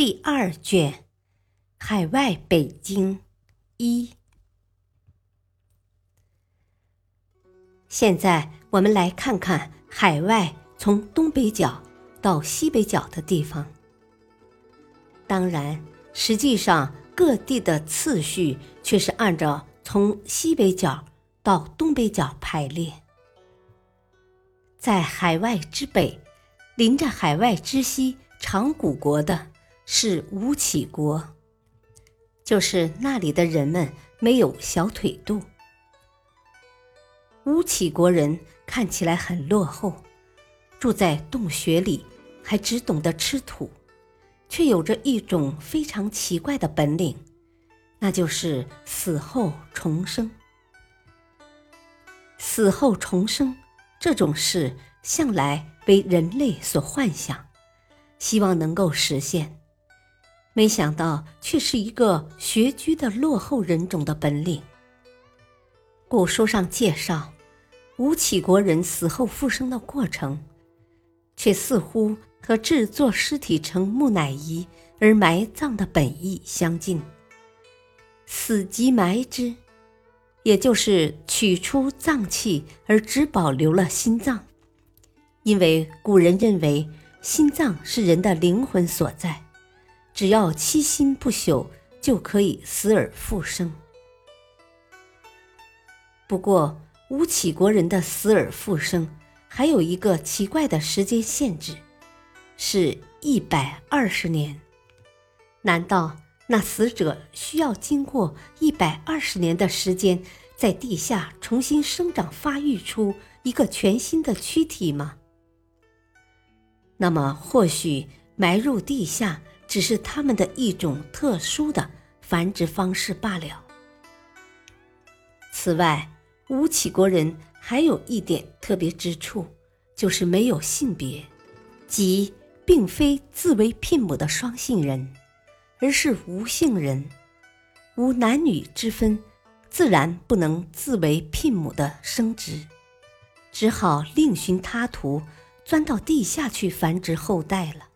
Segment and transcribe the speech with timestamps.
[0.00, 0.92] 第二卷
[1.76, 3.16] 《海外北京》
[3.76, 4.14] 一。
[7.86, 11.82] 现在我们来看看海外从东北角
[12.22, 13.70] 到西北角的地方。
[15.26, 21.04] 当然，实际上各地的次序却是按照从西北角
[21.42, 22.90] 到东北角排列。
[24.78, 26.18] 在海外之北，
[26.76, 29.49] 临着海外之西长谷国的。
[29.92, 31.34] 是吴起国，
[32.44, 35.42] 就是那里的人们没有小腿肚。
[37.44, 39.96] 吴起国人看起来很落后，
[40.78, 42.06] 住在洞穴里，
[42.40, 43.68] 还只懂得吃土，
[44.48, 47.18] 却有着一种非常奇怪的本领，
[47.98, 50.30] 那就是死后重生。
[52.38, 53.56] 死后重生
[53.98, 57.48] 这种事，向来为人类所幻想，
[58.20, 59.59] 希望能够实现。
[60.60, 64.60] 没想到，却是一个穴居的落后人种的本领。
[66.06, 67.32] 古书上介绍，
[67.96, 70.38] 吴起国人死后复生的过程，
[71.34, 72.14] 却似乎
[72.46, 77.00] 和制作尸体成木乃伊而埋葬的本意相近。
[78.26, 79.54] 死即埋之，
[80.42, 84.44] 也就是取出脏器而只保留了心脏，
[85.42, 86.86] 因为古人认为
[87.22, 89.42] 心脏是人的灵魂所在。
[90.20, 91.66] 只要七心不朽，
[91.98, 93.72] 就可以死而复生。
[96.28, 99.08] 不过，吴起国人的死而复生
[99.48, 101.74] 还有一个奇怪的时间限制，
[102.58, 104.60] 是一百二十年。
[105.62, 106.14] 难道
[106.46, 110.22] 那死者需要经过一百二十年的时间，
[110.54, 115.16] 在地下重新生长发育出一个全新的躯体吗？
[116.98, 119.40] 那么，或许埋入地下。
[119.70, 121.88] 只是他们的一种特殊的
[122.20, 123.64] 繁殖方式罢了。
[125.52, 126.10] 此外，
[126.48, 129.46] 吴起国人还有一点特别之处，
[129.94, 131.24] 就是没有性别，
[131.86, 135.14] 即并非自为聘母的双性人，
[135.78, 137.08] 而是无性人，
[137.94, 139.16] 无男女之分，
[139.68, 142.66] 自然不能自为聘母的生殖，
[143.52, 145.22] 只好另寻他途，
[145.64, 147.89] 钻到地下去繁殖后代了。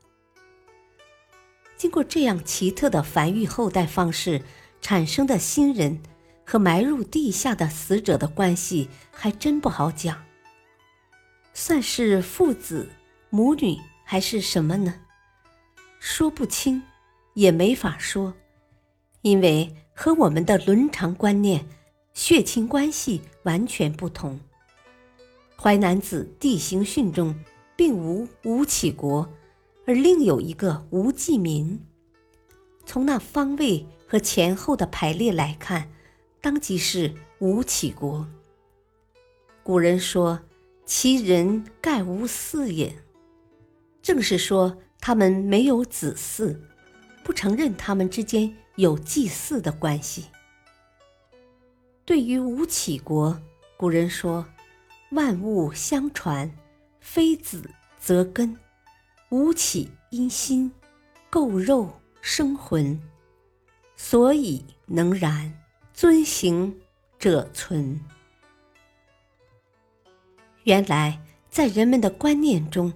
[1.76, 4.42] 经过这样奇特的繁育后代方式
[4.80, 6.00] 产生的新人，
[6.44, 10.24] 和埋入地下的死者的关系还真不好讲。
[11.52, 12.88] 算是父子、
[13.30, 14.94] 母女还是什么呢？
[15.98, 16.82] 说不清，
[17.34, 18.34] 也没法说，
[19.22, 21.66] 因为和我们的伦常观念、
[22.12, 24.38] 血亲关系完全不同。
[25.62, 27.34] 《淮南子·地形训》中
[27.74, 29.28] 并无吴起国。
[29.86, 31.78] 而另有一个吴季民，
[32.86, 35.90] 从那方位和前后的排列来看，
[36.40, 38.26] 当即是吴起国。
[39.62, 40.40] 古人说
[40.86, 42.94] ：“其人盖无嗣也。”
[44.00, 46.58] 正是说他们没有子嗣，
[47.22, 50.26] 不承认他们之间有祭祀的关系。
[52.06, 53.38] 对于吴起国，
[53.76, 54.46] 古人说
[55.12, 56.50] ：“万物相传，
[57.00, 58.56] 非子则根。”
[59.30, 60.70] 吴起因心
[61.28, 63.00] 构肉生魂，
[63.96, 65.52] 所以能然
[65.92, 66.78] 遵行
[67.18, 68.00] 者存。
[70.62, 71.20] 原来
[71.50, 72.92] 在人们的观念中，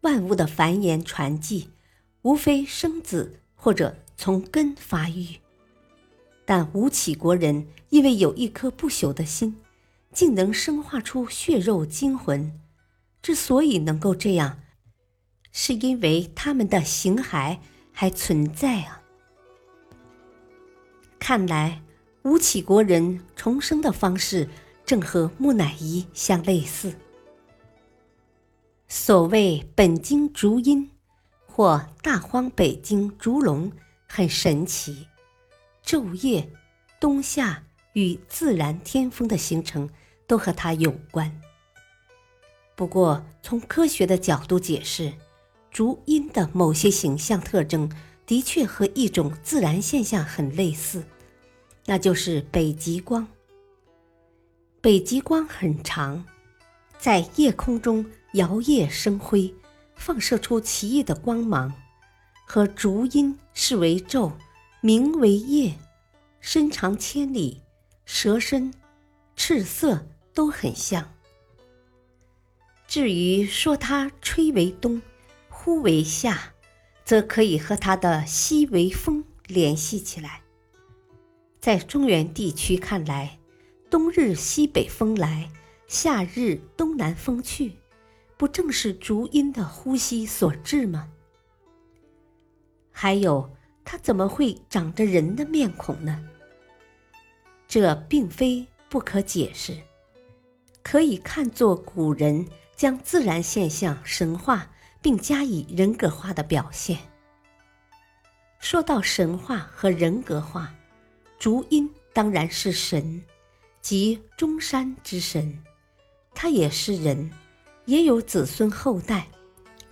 [0.00, 1.68] 万物的繁衍传继，
[2.22, 5.36] 无非生子或者从根发育。
[6.44, 9.60] 但吴起国人因为有一颗不朽的心，
[10.12, 12.58] 竟能生化出血肉精魂。
[13.20, 14.61] 之所以能够这样。
[15.52, 17.58] 是因为他们的形骸
[17.92, 19.02] 还存在啊！
[21.18, 21.82] 看来
[22.22, 24.48] 吴起国人重生的方式
[24.84, 26.94] 正和木乃伊相类似。
[28.88, 30.90] 所谓本经竹阴
[31.46, 33.70] 或大荒北京竹龙，
[34.06, 35.06] 很神奇，
[35.84, 36.50] 昼夜、
[36.98, 37.62] 冬夏
[37.92, 39.88] 与自然天风的形成
[40.26, 41.40] 都和它有关。
[42.74, 45.12] 不过，从科学的角度解释，
[45.72, 47.90] 竹阴的某些形象特征
[48.26, 51.02] 的确和一种自然现象很类似，
[51.86, 53.26] 那就是北极光。
[54.82, 56.24] 北极光很长，
[56.98, 58.04] 在夜空中
[58.34, 59.54] 摇曳生辉，
[59.94, 61.72] 放射出奇异的光芒，
[62.46, 64.32] 和竹阴视为昼，
[64.82, 65.78] 名为夜，
[66.40, 67.62] 身长千里，
[68.04, 68.74] 蛇身、
[69.36, 71.14] 赤色都很像。
[72.86, 75.00] 至于说它吹为东，
[75.64, 76.54] 呼为夏，
[77.04, 80.42] 则可以和它的西为风联系起来。
[81.60, 83.38] 在中原地区看来，
[83.88, 85.48] 冬日西北风来，
[85.86, 87.74] 夏日东南风去，
[88.36, 91.08] 不正是竹阴的呼吸所致吗？
[92.90, 93.48] 还有，
[93.84, 96.24] 它怎么会长着人的面孔呢？
[97.68, 99.76] 这并非不可解释，
[100.82, 102.44] 可以看作古人。
[102.74, 104.68] 将自然现象神化
[105.02, 106.96] 并加以人格化的表现。
[108.60, 110.72] 说到神话和人格化，
[111.38, 113.22] 竹音当然是神，
[113.80, 115.62] 即中山之神。
[116.34, 117.30] 他也是人，
[117.84, 119.26] 也有子孙后代，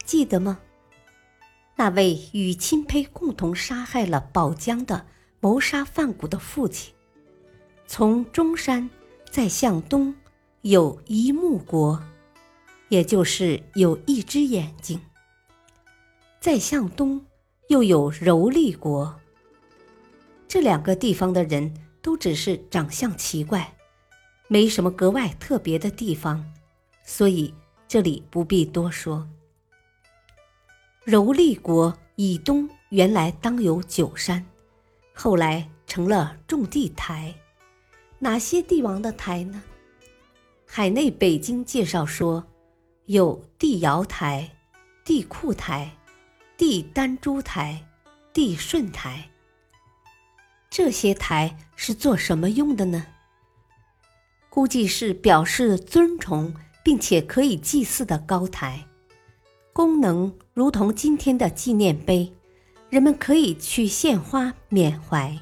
[0.04, 0.60] 记得吗？
[1.76, 5.06] 那位与钦佩共同杀害了宝江的
[5.40, 6.94] 谋杀范谷的父亲，
[7.86, 8.88] 从中山
[9.30, 10.14] 再向东
[10.60, 12.00] 有一木国。
[12.90, 15.00] 也就是有一只眼睛。
[16.40, 17.24] 再向东，
[17.68, 19.18] 又有柔利国。
[20.48, 21.72] 这两个地方的人
[22.02, 23.74] 都只是长相奇怪，
[24.48, 26.44] 没什么格外特别的地方，
[27.04, 27.54] 所以
[27.86, 29.28] 这里不必多说。
[31.04, 34.44] 柔利国以东原来当有九山，
[35.14, 37.32] 后来成了种地台。
[38.18, 39.62] 哪些帝王的台呢？
[40.66, 42.44] 海内北京介绍说。
[43.10, 44.48] 有帝尧台、
[45.04, 45.90] 帝喾台、
[46.56, 47.84] 帝丹珠台、
[48.32, 49.28] 帝舜台。
[50.70, 53.04] 这些台是做什么用的呢？
[54.48, 56.54] 估计是表示尊崇
[56.84, 58.86] 并且可以祭祀的高台，
[59.72, 62.32] 功能如同今天的纪念碑，
[62.90, 65.36] 人们可以去献花缅怀。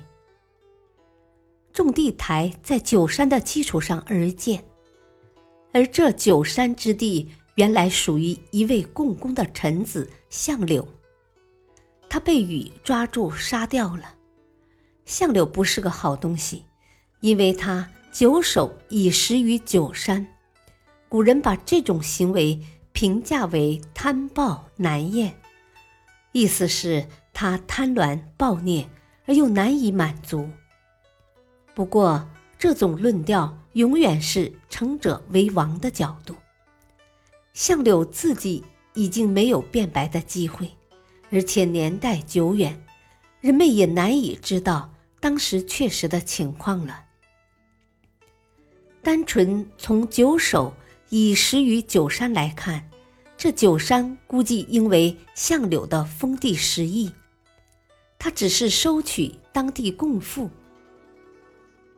[1.74, 4.64] 种地台在九山的基础上而建，
[5.74, 7.28] 而这九山之地。
[7.58, 10.86] 原来属于一位共工的臣子相柳，
[12.08, 14.14] 他被禹抓住杀掉了。
[15.04, 16.64] 相柳不是个好东西，
[17.18, 20.24] 因为他久守以食于九山。
[21.08, 22.60] 古人把这种行为
[22.92, 25.36] 评价为贪暴难厌，
[26.30, 28.88] 意思是他贪婪暴虐
[29.26, 30.48] 而又难以满足。
[31.74, 32.24] 不过，
[32.56, 36.36] 这种论调永远是成者为王的角度。
[37.58, 38.62] 相柳自己
[38.94, 40.70] 已经没有辩白的机会，
[41.28, 42.80] 而且年代久远，
[43.40, 47.04] 人们也难以知道当时确实的情况了。
[49.02, 50.72] 单纯从九首
[51.08, 52.88] 以食于九山来看，
[53.36, 57.10] 这九山估计应为相柳的封地食邑，
[58.20, 60.48] 他只是收取当地贡赋。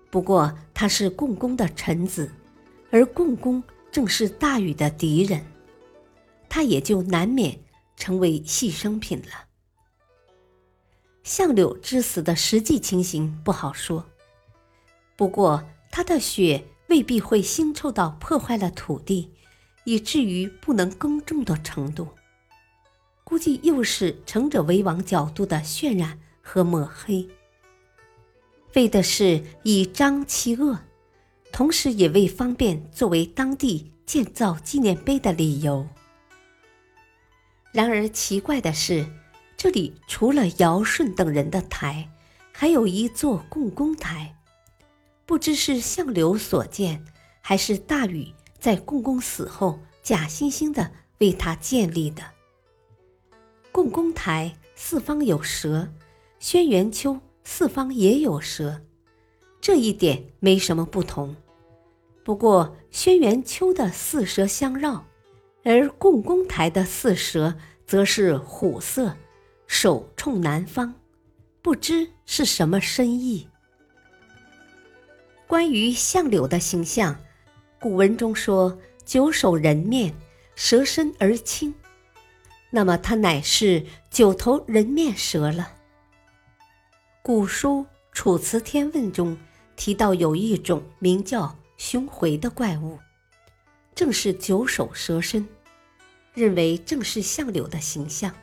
[0.09, 2.33] 不过他是共工的臣子，
[2.91, 3.63] 而共工。
[3.93, 5.45] 正是大禹的敌人，
[6.51, 7.59] 他也就难免
[7.97, 9.47] 成为牺牲品了。
[11.23, 14.05] 相柳之死的实际情形不好说，
[15.17, 19.31] 不过他的血未必会腥臭到破坏了土地，
[19.85, 22.09] 以至于不能耕种的程度。
[23.23, 27.29] 估计又是成者为王角度的渲染和抹黑，
[28.75, 30.81] 为的是以彰其恶。
[31.53, 35.87] 同时，也为方便作为当地建造纪念碑的理由。
[37.73, 39.07] 然而，奇怪的是，
[39.57, 42.11] 这里除了尧舜等人的台，
[42.53, 44.37] 还有一座共工台，
[45.25, 47.05] 不知是相柳所建，
[47.41, 52.23] 还是大禹在共工死后假惺惺的为他建立的。
[53.71, 55.93] 共工台四方有蛇，
[56.41, 58.81] 轩辕丘四方也有蛇。
[59.61, 61.37] 这一点没什么不同，
[62.25, 65.05] 不过轩辕丘的四蛇相绕，
[65.65, 67.55] 而共工台的四蛇
[67.87, 69.17] 则是虎色，
[69.67, 70.95] 手冲南方，
[71.63, 73.49] 不知是什么深意。
[75.47, 77.17] 关于相柳的形象，
[77.81, 80.15] 古文中说九首人面，
[80.55, 81.75] 蛇身而青，
[82.71, 85.73] 那么他乃是九头人面蛇了。
[87.23, 89.37] 古书《楚辞天问》中。
[89.77, 92.99] 提到有一种名叫熊回的怪物，
[93.95, 95.47] 正是九首蛇身，
[96.33, 98.35] 认为正是相柳的形象。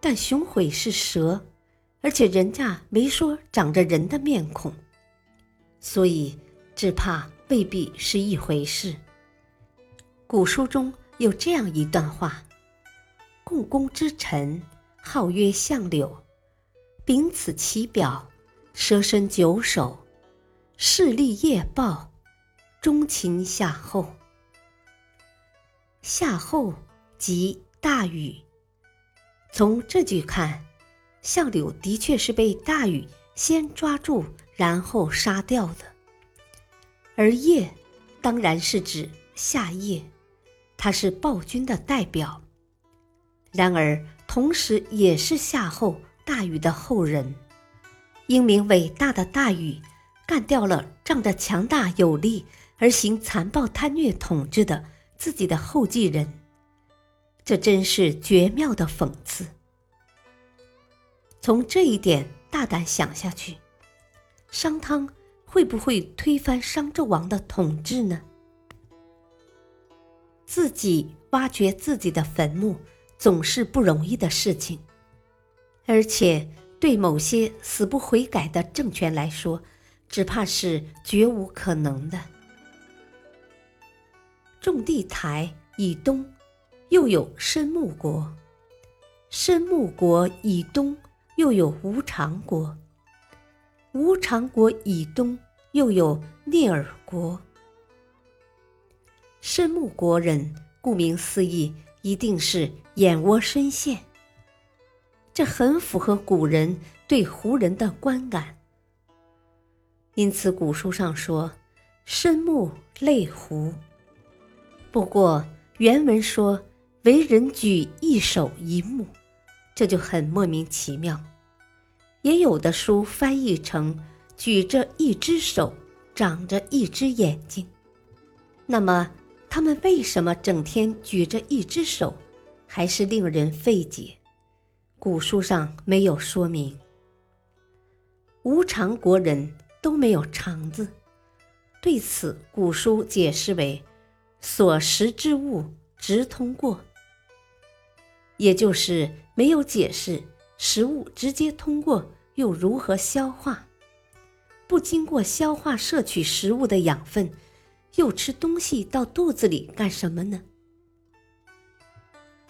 [0.00, 1.46] 但熊悔是蛇，
[2.00, 4.74] 而且人家没说长着人的面孔，
[5.78, 6.38] 所以
[6.74, 8.94] 只怕未必是一回事。
[10.26, 12.42] 古书中有这样一段话
[13.44, 14.60] ：“共工之臣，
[14.96, 16.24] 号曰相柳，
[17.04, 18.28] 秉此其表，
[18.72, 20.04] 蛇身九首，
[20.76, 22.10] 势利夜报，
[22.80, 24.12] 钟情夏后。
[26.02, 26.74] 夏后
[27.16, 28.36] 即大禹。”
[29.52, 30.64] 从这句看，
[31.20, 34.24] 相柳的确是被大禹先抓住，
[34.56, 35.84] 然后杀掉的。
[37.14, 37.72] 而夜，
[38.20, 40.02] 当然是指夏夜，
[40.76, 42.42] 他是暴君的代表。
[43.52, 47.34] 然而，同时也是夏后大禹的后人。
[48.28, 49.78] 英明伟大的大禹，
[50.26, 52.46] 干掉了仗着强大有力
[52.78, 54.82] 而行残暴贪虐统治的
[55.22, 56.32] 自己的后继人。
[57.44, 59.46] 这真是绝妙的讽刺。
[61.40, 63.56] 从这一点大胆想下去，
[64.50, 65.08] 商汤
[65.44, 68.20] 会不会推翻商纣王的统治呢？
[70.44, 72.76] 自己挖掘自己的坟墓，
[73.16, 74.80] 总是不容易的事情，
[75.86, 76.48] 而且
[76.80, 79.62] 对某些死不悔改的政权来说，
[80.08, 82.18] 只怕是绝无可能的。
[84.62, 86.24] 种地台以东。
[86.88, 88.30] 又有申木国，
[89.30, 90.94] 申木国以东
[91.36, 92.76] 又有无常国，
[93.92, 95.38] 无常国以东
[95.70, 97.40] 又有聂耳国。
[99.40, 103.98] 申木国人，顾名思义，一定是眼窝深陷。
[105.32, 106.78] 这很符合古人
[107.08, 108.58] 对胡人的观感，
[110.14, 111.50] 因此古书上说
[112.04, 113.72] “申木类胡”。
[114.92, 115.44] 不过
[115.78, 116.62] 原文说。
[117.04, 119.04] 为人举一手一目，
[119.74, 121.20] 这就很莫名其妙。
[122.20, 123.98] 也有的书翻译成
[124.36, 125.74] 举着一只手，
[126.14, 127.66] 长着一只眼睛。
[128.66, 129.10] 那么
[129.50, 132.16] 他们为什么整天举着一只手，
[132.68, 134.16] 还是令人费解。
[135.00, 136.78] 古书上没有说明。
[138.44, 140.86] 无常国人都没有肠子，
[141.80, 143.82] 对此古书解释为
[144.42, 146.82] 所食之物直通过。
[148.36, 150.22] 也就是没有解释
[150.58, 153.68] 食物直接通过又如何消化，
[154.66, 157.30] 不经过消化摄取食物的养分，
[157.94, 160.42] 又吃东西到肚子里干什么呢？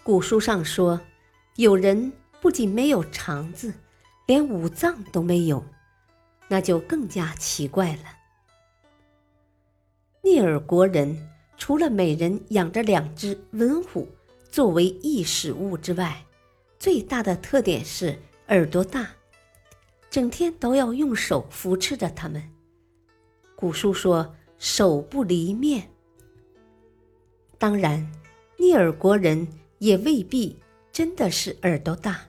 [0.03, 1.01] 古书上说，
[1.57, 3.75] 有人不仅没有肠子，
[4.27, 5.65] 连五脏都没有，
[6.49, 8.05] 那就更加奇怪了。
[10.23, 11.29] 聂耳国人
[11.65, 14.09] 除了每人养着两只文虎。
[14.51, 16.27] 作为异食物之外，
[16.77, 19.09] 最大的特点是耳朵大，
[20.11, 22.43] 整天都要用手扶持着它们。
[23.55, 25.89] 古书说“手不离面”。
[27.59, 28.11] 当然，
[28.59, 29.47] 聂耳国人
[29.79, 30.59] 也未必
[30.91, 32.23] 真的是耳朵大，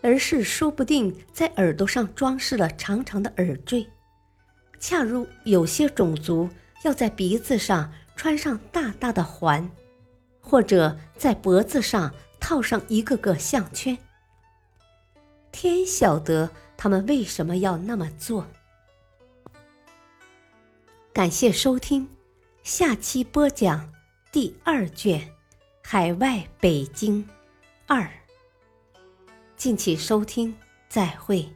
[0.00, 3.84] 而是说不定在耳朵上装饰了长长的耳坠，
[4.78, 6.48] 恰如有些种族
[6.84, 9.70] 要在鼻子上穿上大大的环。
[10.46, 13.96] 或者在脖子上套上一个个项圈，
[15.50, 18.46] 天晓得他们为什么要那么做。
[21.14, 22.06] 感谢收听，
[22.62, 23.90] 下期播讲
[24.30, 25.18] 第二卷
[25.82, 27.26] 《海外北京
[27.86, 28.02] 二》，
[29.56, 30.54] 敬请收听，
[30.90, 31.50] 再会。